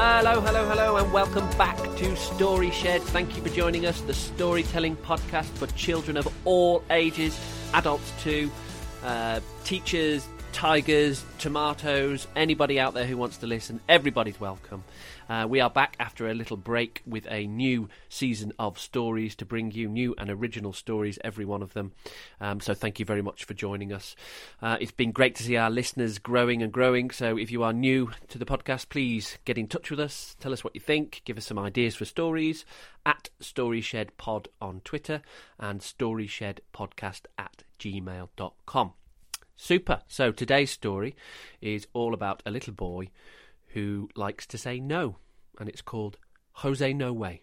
Hello, 0.00 0.40
hello, 0.40 0.64
hello, 0.68 0.96
and 0.98 1.12
welcome 1.12 1.50
back 1.58 1.76
to 1.96 2.14
Story 2.14 2.70
Shed. 2.70 3.02
Thank 3.02 3.34
you 3.34 3.42
for 3.42 3.48
joining 3.48 3.84
us, 3.84 4.00
the 4.02 4.14
storytelling 4.14 4.94
podcast 4.94 5.46
for 5.46 5.66
children 5.72 6.16
of 6.16 6.32
all 6.44 6.84
ages, 6.90 7.36
adults 7.74 8.12
too, 8.22 8.48
uh, 9.02 9.40
teachers, 9.64 10.28
tigers, 10.58 11.24
tomatoes, 11.38 12.26
anybody 12.34 12.80
out 12.80 12.92
there 12.92 13.06
who 13.06 13.16
wants 13.16 13.36
to 13.36 13.46
listen. 13.46 13.78
Everybody's 13.88 14.40
welcome. 14.40 14.82
Uh, 15.28 15.46
we 15.48 15.60
are 15.60 15.70
back 15.70 15.94
after 16.00 16.28
a 16.28 16.34
little 16.34 16.56
break 16.56 17.00
with 17.06 17.28
a 17.30 17.46
new 17.46 17.88
season 18.08 18.52
of 18.58 18.76
stories 18.76 19.36
to 19.36 19.44
bring 19.44 19.70
you 19.70 19.88
new 19.88 20.16
and 20.18 20.28
original 20.28 20.72
stories, 20.72 21.16
every 21.22 21.44
one 21.44 21.62
of 21.62 21.74
them. 21.74 21.92
Um, 22.40 22.58
so 22.58 22.74
thank 22.74 22.98
you 22.98 23.04
very 23.04 23.22
much 23.22 23.44
for 23.44 23.54
joining 23.54 23.92
us. 23.92 24.16
Uh, 24.60 24.76
it's 24.80 24.90
been 24.90 25.12
great 25.12 25.36
to 25.36 25.44
see 25.44 25.56
our 25.56 25.70
listeners 25.70 26.18
growing 26.18 26.60
and 26.60 26.72
growing. 26.72 27.10
So 27.10 27.38
if 27.38 27.52
you 27.52 27.62
are 27.62 27.72
new 27.72 28.10
to 28.26 28.36
the 28.36 28.44
podcast, 28.44 28.88
please 28.88 29.38
get 29.44 29.58
in 29.58 29.68
touch 29.68 29.92
with 29.92 30.00
us. 30.00 30.34
Tell 30.40 30.52
us 30.52 30.64
what 30.64 30.74
you 30.74 30.80
think. 30.80 31.22
Give 31.24 31.38
us 31.38 31.46
some 31.46 31.60
ideas 31.60 31.94
for 31.94 32.04
stories 32.04 32.64
at 33.06 33.30
Storyshed 33.40 34.08
Pod 34.16 34.48
on 34.60 34.80
Twitter 34.80 35.22
and 35.60 35.80
Storyshed 35.82 36.58
Podcast 36.74 37.26
at 37.38 37.62
gmail.com. 37.78 38.94
Super. 39.60 40.02
So 40.06 40.30
today's 40.30 40.70
story 40.70 41.16
is 41.60 41.88
all 41.92 42.14
about 42.14 42.42
a 42.46 42.50
little 42.50 42.72
boy 42.72 43.10
who 43.74 44.08
likes 44.14 44.46
to 44.46 44.56
say 44.56 44.78
no, 44.78 45.16
and 45.58 45.68
it's 45.68 45.82
called 45.82 46.16
Jose 46.52 46.92
No 46.94 47.12
Way. 47.12 47.42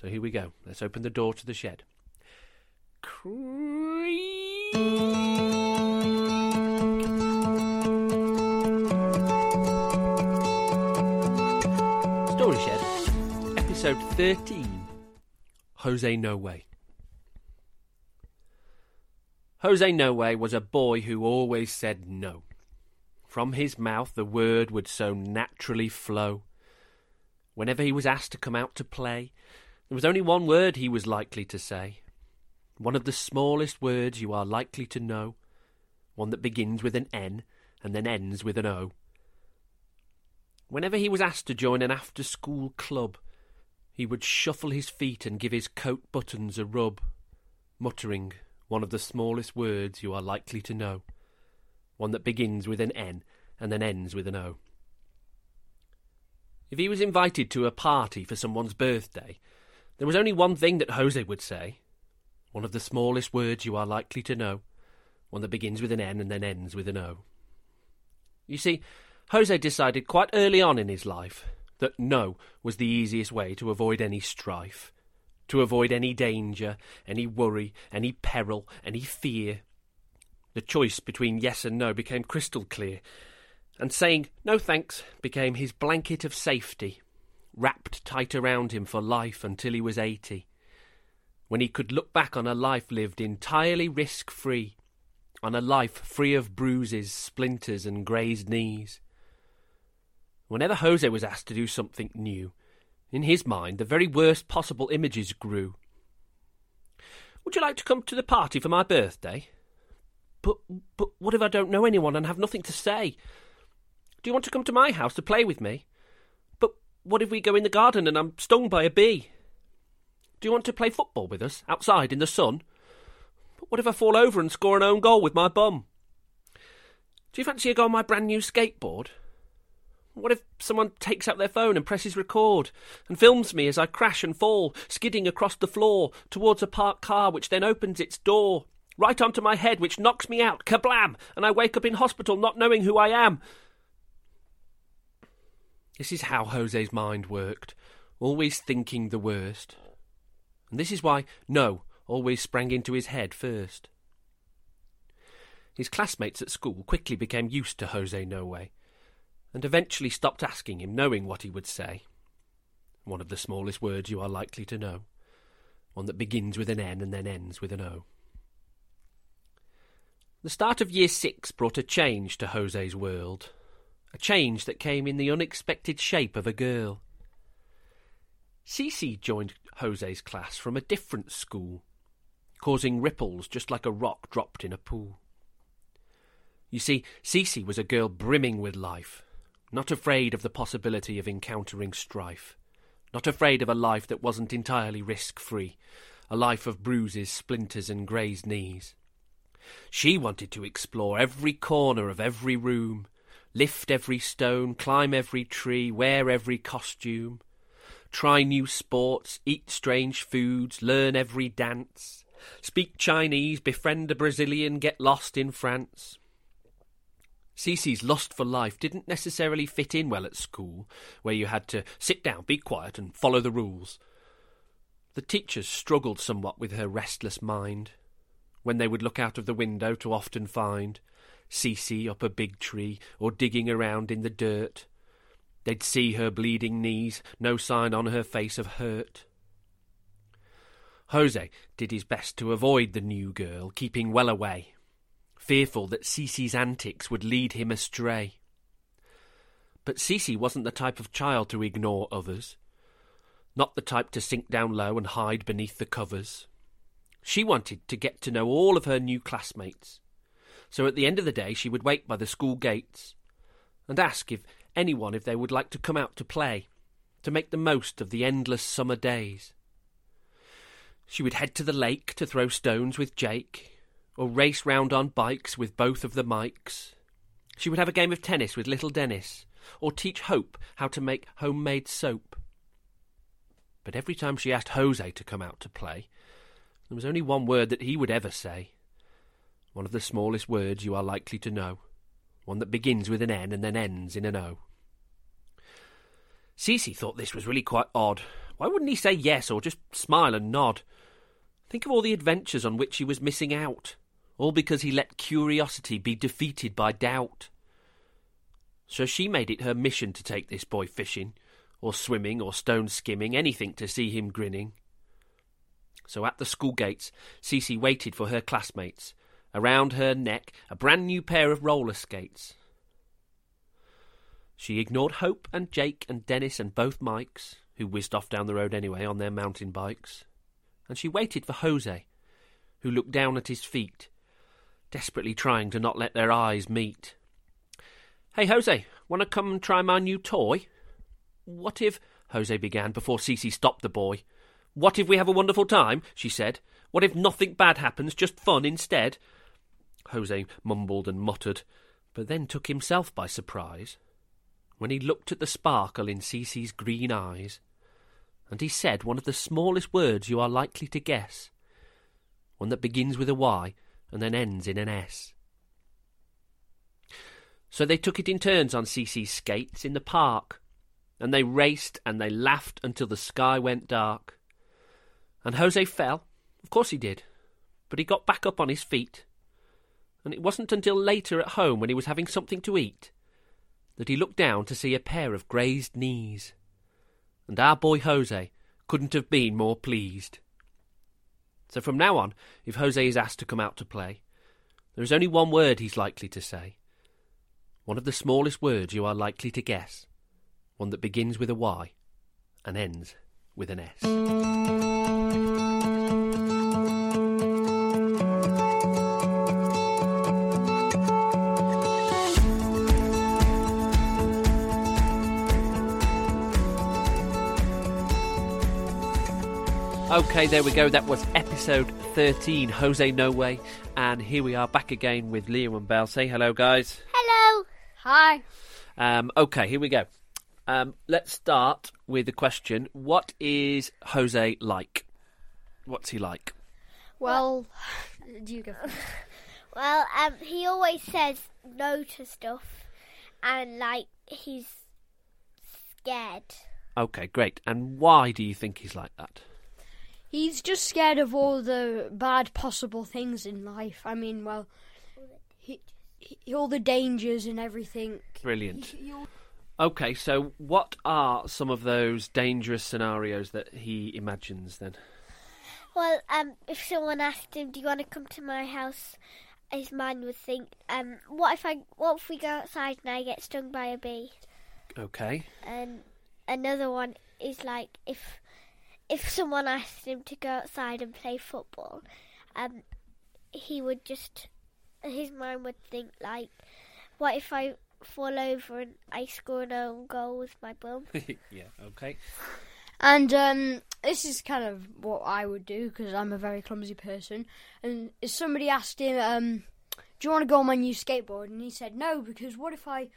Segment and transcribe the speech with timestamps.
[0.00, 0.52] So here we go.
[0.66, 1.82] Let's open the door to the shed.
[12.36, 12.80] Story Shed,
[13.56, 14.86] episode 13
[15.76, 16.67] Jose No Way.
[19.60, 22.44] Jose Noe was a boy who always said no.
[23.26, 26.44] From his mouth the word would so naturally flow.
[27.54, 29.32] Whenever he was asked to come out to play,
[29.88, 32.02] there was only one word he was likely to say.
[32.76, 35.34] One of the smallest words you are likely to know.
[36.14, 37.42] One that begins with an N
[37.82, 38.92] and then ends with an O.
[40.68, 43.18] Whenever he was asked to join an after school club,
[43.92, 47.00] he would shuffle his feet and give his coat buttons a rub,
[47.80, 48.34] muttering
[48.68, 51.02] one of the smallest words you are likely to know
[51.98, 53.22] one that begins with an N
[53.60, 54.56] and then ends with an O.
[56.70, 59.38] If he was invited to a party for someone's birthday,
[59.98, 61.80] there was only one thing that Jose would say,
[62.52, 64.60] one of the smallest words you are likely to know,
[65.30, 67.18] one that begins with an N and then ends with an O.
[68.46, 68.80] You see,
[69.30, 71.44] Jose decided quite early on in his life
[71.78, 74.92] that no was the easiest way to avoid any strife,
[75.48, 76.76] to avoid any danger,
[77.06, 79.60] any worry, any peril, any fear,
[80.54, 83.00] the choice between yes and no became crystal clear,
[83.78, 87.00] and saying no thanks became his blanket of safety,
[87.56, 90.46] wrapped tight around him for life until he was eighty,
[91.48, 94.76] when he could look back on a life lived entirely risk free,
[95.42, 99.00] on a life free of bruises, splinters, and grazed knees.
[100.48, 102.52] Whenever Jose was asked to do something new,
[103.10, 105.74] in his mind the very worst possible images grew.
[107.44, 109.48] Would you like to come to the party for my birthday?
[110.42, 110.56] But,
[110.96, 113.16] but what if I don't know anyone and have nothing to say?
[114.22, 115.86] Do you want to come to my house to play with me?
[116.60, 116.72] But
[117.04, 119.30] what if we go in the garden and I'm stung by a bee?
[120.40, 122.62] Do you want to play football with us, outside in the sun?
[123.58, 125.84] But what if I fall over and score an own goal with my bum?
[127.32, 129.08] Do you fancy a go on my brand new skateboard?
[130.18, 132.70] What if someone takes out their phone and presses record
[133.08, 137.02] and films me as I crash and fall, skidding across the floor towards a parked
[137.02, 138.64] car which then opens its door
[138.96, 142.36] right onto my head, which knocks me out, kablam, and I wake up in hospital
[142.36, 143.40] not knowing who I am.
[145.98, 147.74] This is how Jose's mind worked,
[148.20, 149.76] always thinking the worst.
[150.70, 153.88] And this is why no always sprang into his head first.
[155.74, 158.72] His classmates at school quickly became used to Jose No Way,
[159.58, 162.04] and eventually stopped asking him, knowing what he would say.
[163.02, 165.00] One of the smallest words you are likely to know,
[165.94, 168.04] one that begins with an N and then ends with an O.
[170.44, 173.50] The start of year six brought a change to Jose's world.
[174.14, 177.00] A change that came in the unexpected shape of a girl.
[178.64, 181.82] Cece joined Jose's class from a different school,
[182.60, 185.18] causing ripples just like a rock dropped in a pool.
[186.70, 189.24] You see, Cece was a girl brimming with life,
[189.72, 192.56] not afraid of the possibility of encountering strife,
[193.12, 195.76] not afraid of a life that wasn't entirely risk free,
[196.30, 198.94] a life of bruises, splinters, and grazed knees.
[199.90, 203.06] She wanted to explore every corner of every room,
[203.54, 207.40] lift every stone, climb every tree, wear every costume,
[208.12, 212.24] try new sports, eat strange foods, learn every dance,
[212.60, 216.18] speak Chinese, befriend a Brazilian, get lost in France.
[217.58, 220.88] Cece's lust for life didn't necessarily fit in well at school,
[221.22, 223.98] where you had to sit down, be quiet, and follow the rules.
[225.14, 227.90] The teachers struggled somewhat with her restless mind
[228.62, 231.00] when they would look out of the window to often find
[231.50, 234.86] Cece up a big tree or digging around in the dirt.
[235.64, 239.24] They'd see her bleeding knees, no sign on her face of hurt.
[241.08, 244.74] Jose did his best to avoid the new girl, keeping well away,
[245.48, 248.34] fearful that Cece's antics would lead him astray.
[249.86, 252.58] But Cece wasn't the type of child to ignore others.
[253.56, 256.46] Not the type to sink down low and hide beneath the covers.
[257.22, 260.00] She wanted to get to know all of her new classmates.
[260.68, 263.14] So at the end of the day, she would wait by the school gates
[263.88, 264.42] and ask if
[264.76, 266.68] anyone if they would like to come out to play,
[267.22, 269.54] to make the most of the endless summer days.
[271.06, 273.77] She would head to the lake to throw stones with Jake,
[274.18, 276.96] or race round on bikes with both of the Mikes.
[277.56, 279.46] She would have a game of tennis with little Dennis,
[279.80, 282.34] or teach Hope how to make homemade soap.
[283.84, 286.08] But every time she asked Jose to come out to play,
[286.88, 288.72] there was only one word that he would ever say.
[289.72, 291.78] One of the smallest words you are likely to know.
[292.44, 294.58] One that begins with an N and then ends in an O.
[296.56, 298.22] Cece thought this was really quite odd.
[298.56, 300.82] Why wouldn't he say yes or just smile and nod?
[301.70, 303.94] Think of all the adventures on which he was missing out,
[304.38, 307.48] all because he let curiosity be defeated by doubt.
[308.86, 311.34] So she made it her mission to take this boy fishing,
[311.80, 314.72] or swimming, or stone skimming, anything to see him grinning.
[316.06, 319.12] So at the school gates, Cece waited for her classmates.
[319.54, 322.54] Around her neck, a brand new pair of roller skates.
[324.56, 328.54] She ignored Hope and Jake and Dennis and both Mikes, who whizzed off down the
[328.54, 330.24] road anyway on their mountain bikes.
[330.88, 332.06] And she waited for Jose,
[332.80, 334.08] who looked down at his feet,
[334.90, 337.14] desperately trying to not let their eyes meet.
[338.34, 340.66] Hey, Jose, want to come try my new toy?
[341.44, 342.00] What if.
[342.30, 344.22] Jose began before Cece stopped the boy.
[344.74, 346.02] What if we have a wonderful time?
[346.14, 346.60] she said.
[346.90, 349.18] What if nothing bad happens, just fun instead?
[350.10, 351.62] Jose mumbled and muttered,
[352.14, 353.98] but then took himself by surprise
[354.78, 357.60] when he looked at the sparkle in Cece's green eyes,
[358.50, 361.50] and he said one of the smallest words you are likely to guess,
[362.56, 363.74] one that begins with a Y
[364.10, 365.32] and then ends in an S.
[367.70, 370.62] So they took it in turns on Cece's skates in the park,
[371.20, 374.38] and they raced and they laughed until the sky went dark.
[375.44, 376.24] And Jose fell,
[376.62, 377.22] of course he did,
[377.88, 379.24] but he got back up on his feet.
[380.24, 383.12] And it wasn't until later at home when he was having something to eat
[383.98, 386.54] that he looked down to see a pair of grazed knees.
[387.48, 388.50] And our boy Jose
[388.86, 390.38] couldn't have been more pleased.
[391.70, 394.20] So from now on, if Jose is asked to come out to play,
[394.94, 396.76] there is only one word he's likely to say.
[397.84, 400.06] One of the smallest words you are likely to guess.
[400.76, 401.92] One that begins with a Y
[402.64, 403.14] and ends
[403.54, 405.77] with an S.
[420.10, 420.88] Okay, there we go.
[420.88, 423.60] That was episode 13, Jose No Way.
[423.94, 426.06] And here we are back again with Leo and Belle.
[426.06, 426.98] Say hello, guys.
[427.12, 427.66] Hello.
[428.04, 428.42] Hi.
[428.96, 430.04] Um, okay, here we go.
[430.66, 435.04] Um, let's start with the question What is Jose like?
[435.84, 436.54] What's he like?
[437.18, 437.66] Well,
[438.44, 438.74] do you go?
[439.76, 441.38] Well, um, he always says
[441.76, 442.86] no to stuff,
[443.44, 444.66] and like he's
[446.00, 446.42] scared.
[446.96, 447.60] Okay, great.
[447.64, 449.42] And why do you think he's like that?
[450.30, 454.02] He's just scared of all the bad possible things in life.
[454.04, 454.66] I mean, well,
[455.58, 455.80] he,
[456.18, 458.20] he, all the dangers and everything.
[458.42, 458.86] Brilliant.
[458.86, 459.14] He- he
[459.80, 464.96] Okay, so what are some of those dangerous scenarios that he imagines then?
[465.94, 469.16] Well, um, if someone asked him, "Do you want to come to my house?"
[469.70, 471.82] his mind would think, um, "What if I?
[471.96, 474.32] What if we go outside and I get stung by a bee?"
[474.98, 475.46] Okay.
[475.62, 476.02] And
[476.48, 478.40] another one is like if
[479.08, 482.02] if someone asked him to go outside and play football,
[482.54, 482.82] um,
[483.50, 484.48] he would just
[485.02, 486.50] his mind would think like,
[487.18, 491.06] "What if I fall over and I score an own goal with my bum?"
[491.50, 492.16] yeah, okay.
[493.00, 496.94] And um, this is kind of what I would do because I'm a very clumsy
[496.94, 497.46] person.
[497.82, 499.62] And if somebody asked him, um,
[500.18, 502.72] "Do you want to go on my new skateboard?" and he said no because what
[502.72, 503.08] if I f-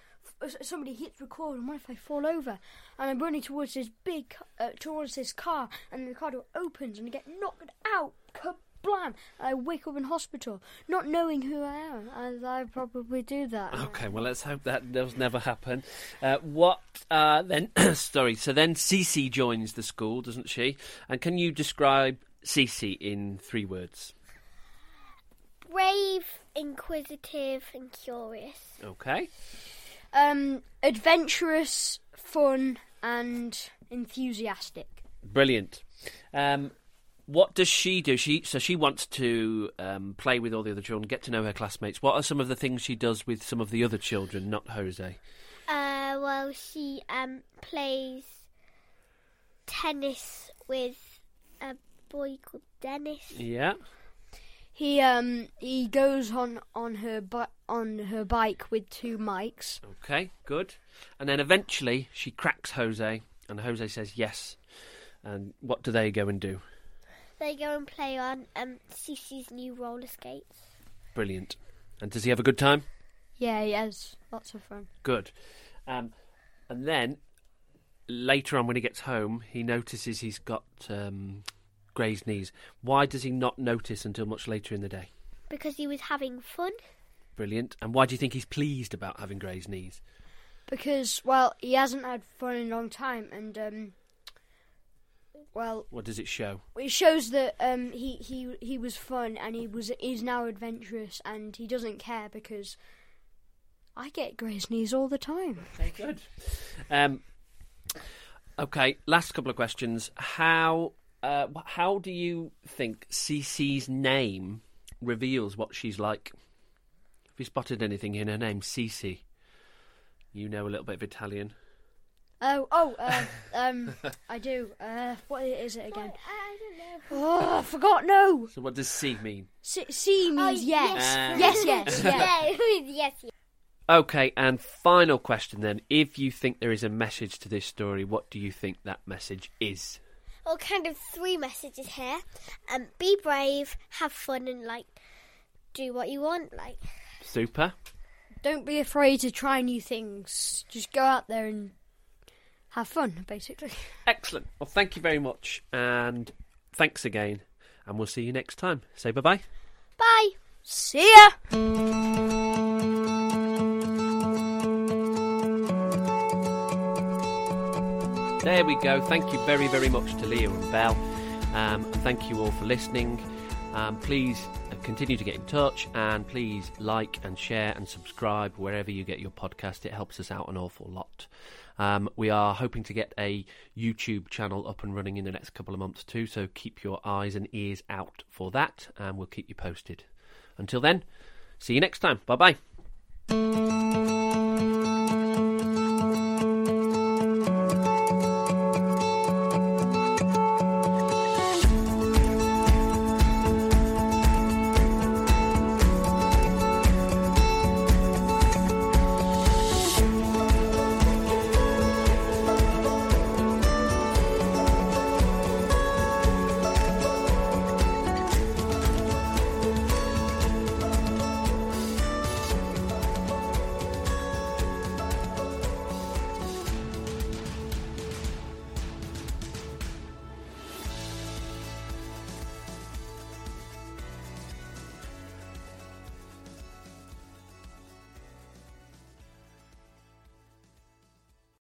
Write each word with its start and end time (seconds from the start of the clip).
somebody 0.62 0.94
hits 0.94 1.22
record 1.22 1.58
and 1.58 1.68
what 1.68 1.78
if 1.78 1.90
I 1.90 1.96
fall 1.96 2.26
over 2.26 2.60
and 3.00 3.10
I'm 3.10 3.20
running 3.20 3.42
towards 3.42 3.74
this 3.74 3.90
big 4.04 4.36
uh, 4.60 4.70
towards 4.80 5.16
this 5.16 5.34
car 5.34 5.70
and 5.92 6.08
the 6.08 6.14
car 6.14 6.32
door 6.32 6.46
opens 6.56 7.00
and 7.00 7.08
I 7.08 7.12
get 7.12 7.26
knocked 7.40 7.72
out, 7.86 8.14
kablam! 8.34 9.14
I 9.40 9.54
wake 9.54 9.88
up 9.88 9.98
in 9.98 10.06
hospital, 10.06 10.62
not 10.88 11.08
knowing 11.08 11.44
who 11.44 11.64
I 11.64 11.76
am, 11.76 12.10
and 12.16 12.46
I 12.46 12.64
probably 12.64 13.22
do 13.22 13.48
that. 13.48 13.74
Okay, 13.74 14.08
well, 14.08 14.24
let's 14.24 14.44
hope 14.44 14.64
that 14.64 14.92
does 14.92 15.16
never 15.18 15.40
happen. 15.40 15.84
Uh, 16.22 16.38
what 16.38 16.82
uh, 17.10 17.42
then? 17.44 17.70
sorry. 17.94 18.36
So 18.36 18.54
then, 18.54 18.76
Cece 18.76 19.30
joins 19.32 19.74
the 19.74 19.84
school, 19.84 20.22
doesn't 20.22 20.50
she? 20.50 20.78
And 21.10 21.22
can 21.22 21.38
you 21.38 21.52
describe 21.52 22.18
Cece 22.44 22.98
in 23.00 23.40
three 23.42 23.66
words? 23.66 24.14
Brave, 25.70 26.26
inquisitive, 26.56 27.64
and 27.74 27.92
curious. 27.92 28.58
Okay. 28.84 29.30
Um, 30.14 30.64
adventurous, 30.84 32.00
fun, 32.16 32.78
and 33.02 33.58
enthusiastic. 33.90 35.04
Brilliant. 35.24 35.84
Um, 36.34 36.72
what 37.26 37.54
does 37.54 37.68
she 37.68 38.02
do? 38.02 38.18
She 38.18 38.42
so 38.44 38.60
she 38.60 38.76
wants 38.76 39.06
to 39.08 39.70
um, 39.80 40.16
play 40.18 40.40
with 40.40 40.54
all 40.54 40.64
the 40.64 40.72
other 40.72 40.82
children, 40.82 41.08
get 41.08 41.24
to 41.24 41.32
know 41.32 41.44
her 41.44 41.54
classmates. 41.54 42.02
What 42.02 42.16
are 42.16 42.24
some 42.24 42.42
of 42.42 42.48
the 42.48 42.56
things 42.56 42.82
she 42.82 42.96
does 42.96 43.26
with 43.26 43.44
some 43.44 43.62
of 43.62 43.70
the 43.70 43.84
other 43.84 43.98
children, 43.98 44.50
not 44.50 44.70
Jose? 44.70 45.18
Uh, 45.68 46.20
well, 46.22 46.52
she 46.52 47.02
um 47.10 47.42
plays 47.62 48.24
tennis 49.66 50.52
with 50.68 51.20
a 51.62 51.76
boy 52.10 52.38
called 52.44 52.64
Dennis. 52.82 53.32
Yeah. 53.38 53.74
He 54.82 55.00
um 55.00 55.50
he 55.60 55.86
goes 55.86 56.32
on 56.32 56.60
on 56.74 56.96
her 56.96 57.22
bi- 57.22 57.54
on 57.70 58.00
her 58.00 58.26
bike 58.26 58.66
with 58.72 58.90
two 58.90 59.20
Mikes. 59.20 59.80
Okay, 60.04 60.32
good. 60.48 60.74
And 61.20 61.30
then 61.30 61.40
eventually 61.40 62.10
she 62.12 62.32
cracks 62.32 62.72
Jose, 62.72 63.22
and 63.48 63.60
Jose 63.60 63.88
says 63.90 64.18
yes. 64.18 64.58
And 65.24 65.54
what 65.62 65.84
do 65.84 65.92
they 65.92 66.10
go 66.10 66.28
and 66.28 66.42
do? 66.42 66.62
They 67.38 67.56
go 67.56 67.78
and 67.78 67.86
play 67.86 68.18
on 68.18 68.48
um 68.56 68.78
Cece's 68.92 69.52
new 69.52 69.76
roller 69.76 70.08
skates. 70.08 70.62
Brilliant. 71.14 71.58
And 72.02 72.10
does 72.10 72.24
he 72.24 72.32
have 72.32 72.40
a 72.40 72.50
good 72.50 72.58
time? 72.58 72.82
Yeah, 73.38 73.64
he 73.64 73.74
has 73.74 74.16
lots 74.32 74.56
of 74.56 74.64
fun. 74.64 74.88
Good. 75.04 75.30
Um, 75.86 76.14
and 76.70 76.88
then 76.88 77.18
later 78.08 78.58
on, 78.58 78.66
when 78.66 78.78
he 78.78 78.82
gets 78.82 79.02
home, 79.02 79.44
he 79.48 79.62
notices 79.62 80.22
he's 80.22 80.40
got 80.40 80.64
um, 80.90 81.44
grazed 81.94 82.28
knees. 82.28 82.52
Why 82.82 83.06
does 83.06 83.24
he 83.24 83.32
not 83.32 83.58
notice 83.60 84.06
until 84.06 84.26
much 84.26 84.48
later 84.48 84.74
in 84.76 84.82
the 84.82 84.90
day? 84.90 85.10
Because 85.50 85.76
he 85.78 85.88
was 85.88 86.02
having 86.02 86.40
fun. 86.42 86.72
Brilliant. 87.36 87.76
And 87.82 87.94
why 87.94 88.06
do 88.06 88.14
you 88.14 88.18
think 88.18 88.34
he's 88.34 88.46
pleased 88.46 88.94
about 88.94 89.20
having 89.20 89.40
grazed 89.40 89.70
knees? 89.70 90.02
Because 90.70 91.22
well, 91.26 91.54
he 91.60 91.74
hasn't 91.74 92.06
had 92.06 92.24
fun 92.38 92.56
in 92.56 92.72
a 92.72 92.76
long 92.76 92.90
time, 92.90 93.28
and 93.34 93.58
um, 93.58 93.94
well, 95.54 95.86
What 95.90 96.06
does 96.06 96.20
it 96.20 96.28
show? 96.28 96.62
it 96.78 96.92
shows 96.92 97.32
that 97.32 97.56
um 97.60 97.92
he 97.92 98.16
he 98.18 98.56
he 98.62 98.78
was 98.78 98.96
fun 98.96 99.38
and 99.38 99.56
he 99.56 99.68
was 99.68 99.92
he's 100.00 100.24
now 100.24 100.46
adventurous 100.46 101.22
and 101.26 101.56
he 101.56 101.68
doesn't 101.68 102.00
care 102.00 102.30
because 102.30 102.78
I 103.98 104.10
get 104.10 104.38
grazed 104.38 104.72
knees 104.72 104.94
all 104.94 105.10
the 105.10 105.18
time. 105.18 105.60
Very 105.74 105.92
good. 105.98 106.22
Um, 106.90 107.20
okay, 108.58 108.98
last 109.06 109.34
couple 109.34 109.50
of 109.50 109.58
questions. 109.58 110.12
How 110.16 110.94
uh, 111.24 111.48
how 111.66 112.00
do 112.00 112.12
you 112.12 112.52
think 112.68 113.08
Cece's 113.10 113.88
name 113.88 114.62
reveals 115.02 115.58
what 115.58 115.76
she's 115.76 116.00
like? 116.00 116.32
Have 117.26 117.40
you 117.40 117.46
spotted 117.46 117.82
anything 117.82 118.16
in 118.16 118.28
her 118.28 118.38
name, 118.38 118.62
Cece? 118.62 119.20
You 120.34 120.50
know 120.50 120.66
a 120.68 120.70
little 120.70 120.86
bit 120.86 120.96
of 120.96 121.04
Italian. 121.04 121.54
Oh 122.44 122.68
oh 122.72 122.96
uh, 122.98 123.24
um 123.54 123.94
I 124.30 124.40
do. 124.40 124.70
Uh, 124.80 125.16
what 125.28 125.44
is 125.44 125.76
it 125.76 125.88
again? 125.90 126.12
I 126.28 126.58
don't 126.60 126.78
know. 126.78 127.28
Oh, 127.28 127.60
I 127.60 127.62
forgot. 127.62 128.06
No, 128.06 128.48
So 128.48 128.62
what 128.62 128.74
does 128.74 128.88
C 128.88 129.16
mean? 129.22 129.48
C, 129.62 129.86
C 129.90 130.32
means 130.32 130.40
Oh, 130.40 130.50
yes. 130.50 130.96
yes. 130.98 131.40
yes, 131.40 131.66
yes, 131.66 132.04
yeah. 132.04 132.46
Yeah, 132.50 132.82
yes, 132.84 133.14
yes. 133.22 133.32
Okay, 133.88 134.32
and 134.38 134.60
final 134.60 135.20
question 135.20 135.62
then. 135.62 135.82
If 135.90 136.18
you 136.18 136.32
think 136.32 136.60
there 136.60 136.72
is 136.72 136.84
a 136.84 136.90
message 136.90 137.38
to 137.40 137.50
this 137.50 137.66
story, 137.66 138.06
what 138.06 138.32
do 138.32 138.40
you 138.40 138.52
think 138.52 138.78
that 138.86 139.02
message 139.06 139.52
is? 139.60 140.00
Well, 140.46 140.58
kind 140.58 140.88
of 140.88 140.98
three 140.98 141.38
messages 141.38 141.88
here. 141.88 142.20
Um, 142.74 142.88
be 142.98 143.18
brave, 143.22 143.78
have 144.00 144.12
fun, 144.12 144.48
and 144.48 144.66
like 144.66 144.86
do 145.74 145.94
what 145.94 146.10
you 146.10 146.22
want. 146.22 146.56
Like, 146.56 146.78
Super. 147.24 147.74
Don't 148.42 148.66
be 148.66 148.80
afraid 148.80 149.20
to 149.20 149.32
try 149.32 149.62
new 149.62 149.80
things. 149.80 150.66
Just 150.68 150.92
go 150.92 151.02
out 151.02 151.28
there 151.28 151.46
and 151.46 151.72
have 152.70 152.88
fun, 152.88 153.26
basically. 153.28 153.72
Excellent. 154.08 154.48
Well, 154.60 154.68
thank 154.68 154.96
you 154.96 155.02
very 155.02 155.20
much, 155.20 155.64
and 155.72 156.32
thanks 156.74 157.06
again, 157.06 157.42
and 157.86 157.98
we'll 157.98 158.08
see 158.08 158.24
you 158.24 158.34
next 158.34 158.58
time. 158.58 158.82
Say 158.96 159.12
bye 159.12 159.22
bye. 159.22 159.42
bye. 159.98 160.30
See 160.64 161.14
ya. 161.52 162.68
There 168.44 168.66
we 168.66 168.76
go. 168.82 169.00
Thank 169.02 169.32
you 169.32 169.46
very, 169.46 169.68
very 169.68 169.88
much 169.88 170.16
to 170.16 170.26
Leah 170.26 170.50
and 170.50 170.72
Belle. 170.72 170.96
Um, 171.54 171.86
and 171.86 171.96
thank 171.98 172.28
you 172.28 172.40
all 172.40 172.50
for 172.50 172.66
listening. 172.66 173.24
Um, 173.74 174.00
please 174.00 174.48
uh, 174.72 174.76
continue 174.82 175.16
to 175.16 175.24
get 175.24 175.36
in 175.36 175.46
touch 175.46 175.88
and 175.94 176.28
please 176.28 176.72
like 176.80 177.20
and 177.24 177.38
share 177.38 177.72
and 177.76 177.88
subscribe 177.88 178.56
wherever 178.58 178.90
you 178.90 179.04
get 179.04 179.20
your 179.20 179.30
podcast. 179.30 179.86
It 179.86 179.94
helps 179.94 180.20
us 180.20 180.32
out 180.32 180.50
an 180.50 180.58
awful 180.58 180.90
lot. 180.90 181.28
Um, 181.78 182.10
we 182.16 182.32
are 182.32 182.56
hoping 182.56 182.82
to 182.84 182.94
get 182.94 183.14
a 183.16 183.46
YouTube 183.78 184.30
channel 184.30 184.68
up 184.68 184.84
and 184.84 184.96
running 184.96 185.18
in 185.18 185.26
the 185.26 185.32
next 185.32 185.52
couple 185.52 185.76
of 185.76 185.80
months 185.80 186.04
too, 186.04 186.26
so 186.26 186.48
keep 186.56 186.84
your 186.84 187.00
eyes 187.06 187.36
and 187.36 187.48
ears 187.54 187.84
out 187.92 188.24
for 188.28 188.50
that 188.52 188.88
and 188.98 189.20
we'll 189.20 189.28
keep 189.28 189.50
you 189.50 189.56
posted. 189.56 190.04
Until 190.58 190.82
then, 190.82 191.04
see 191.60 191.76
you 191.76 191.80
next 191.80 192.00
time. 192.00 192.22
Bye 192.26 192.36
bye. 192.36 192.58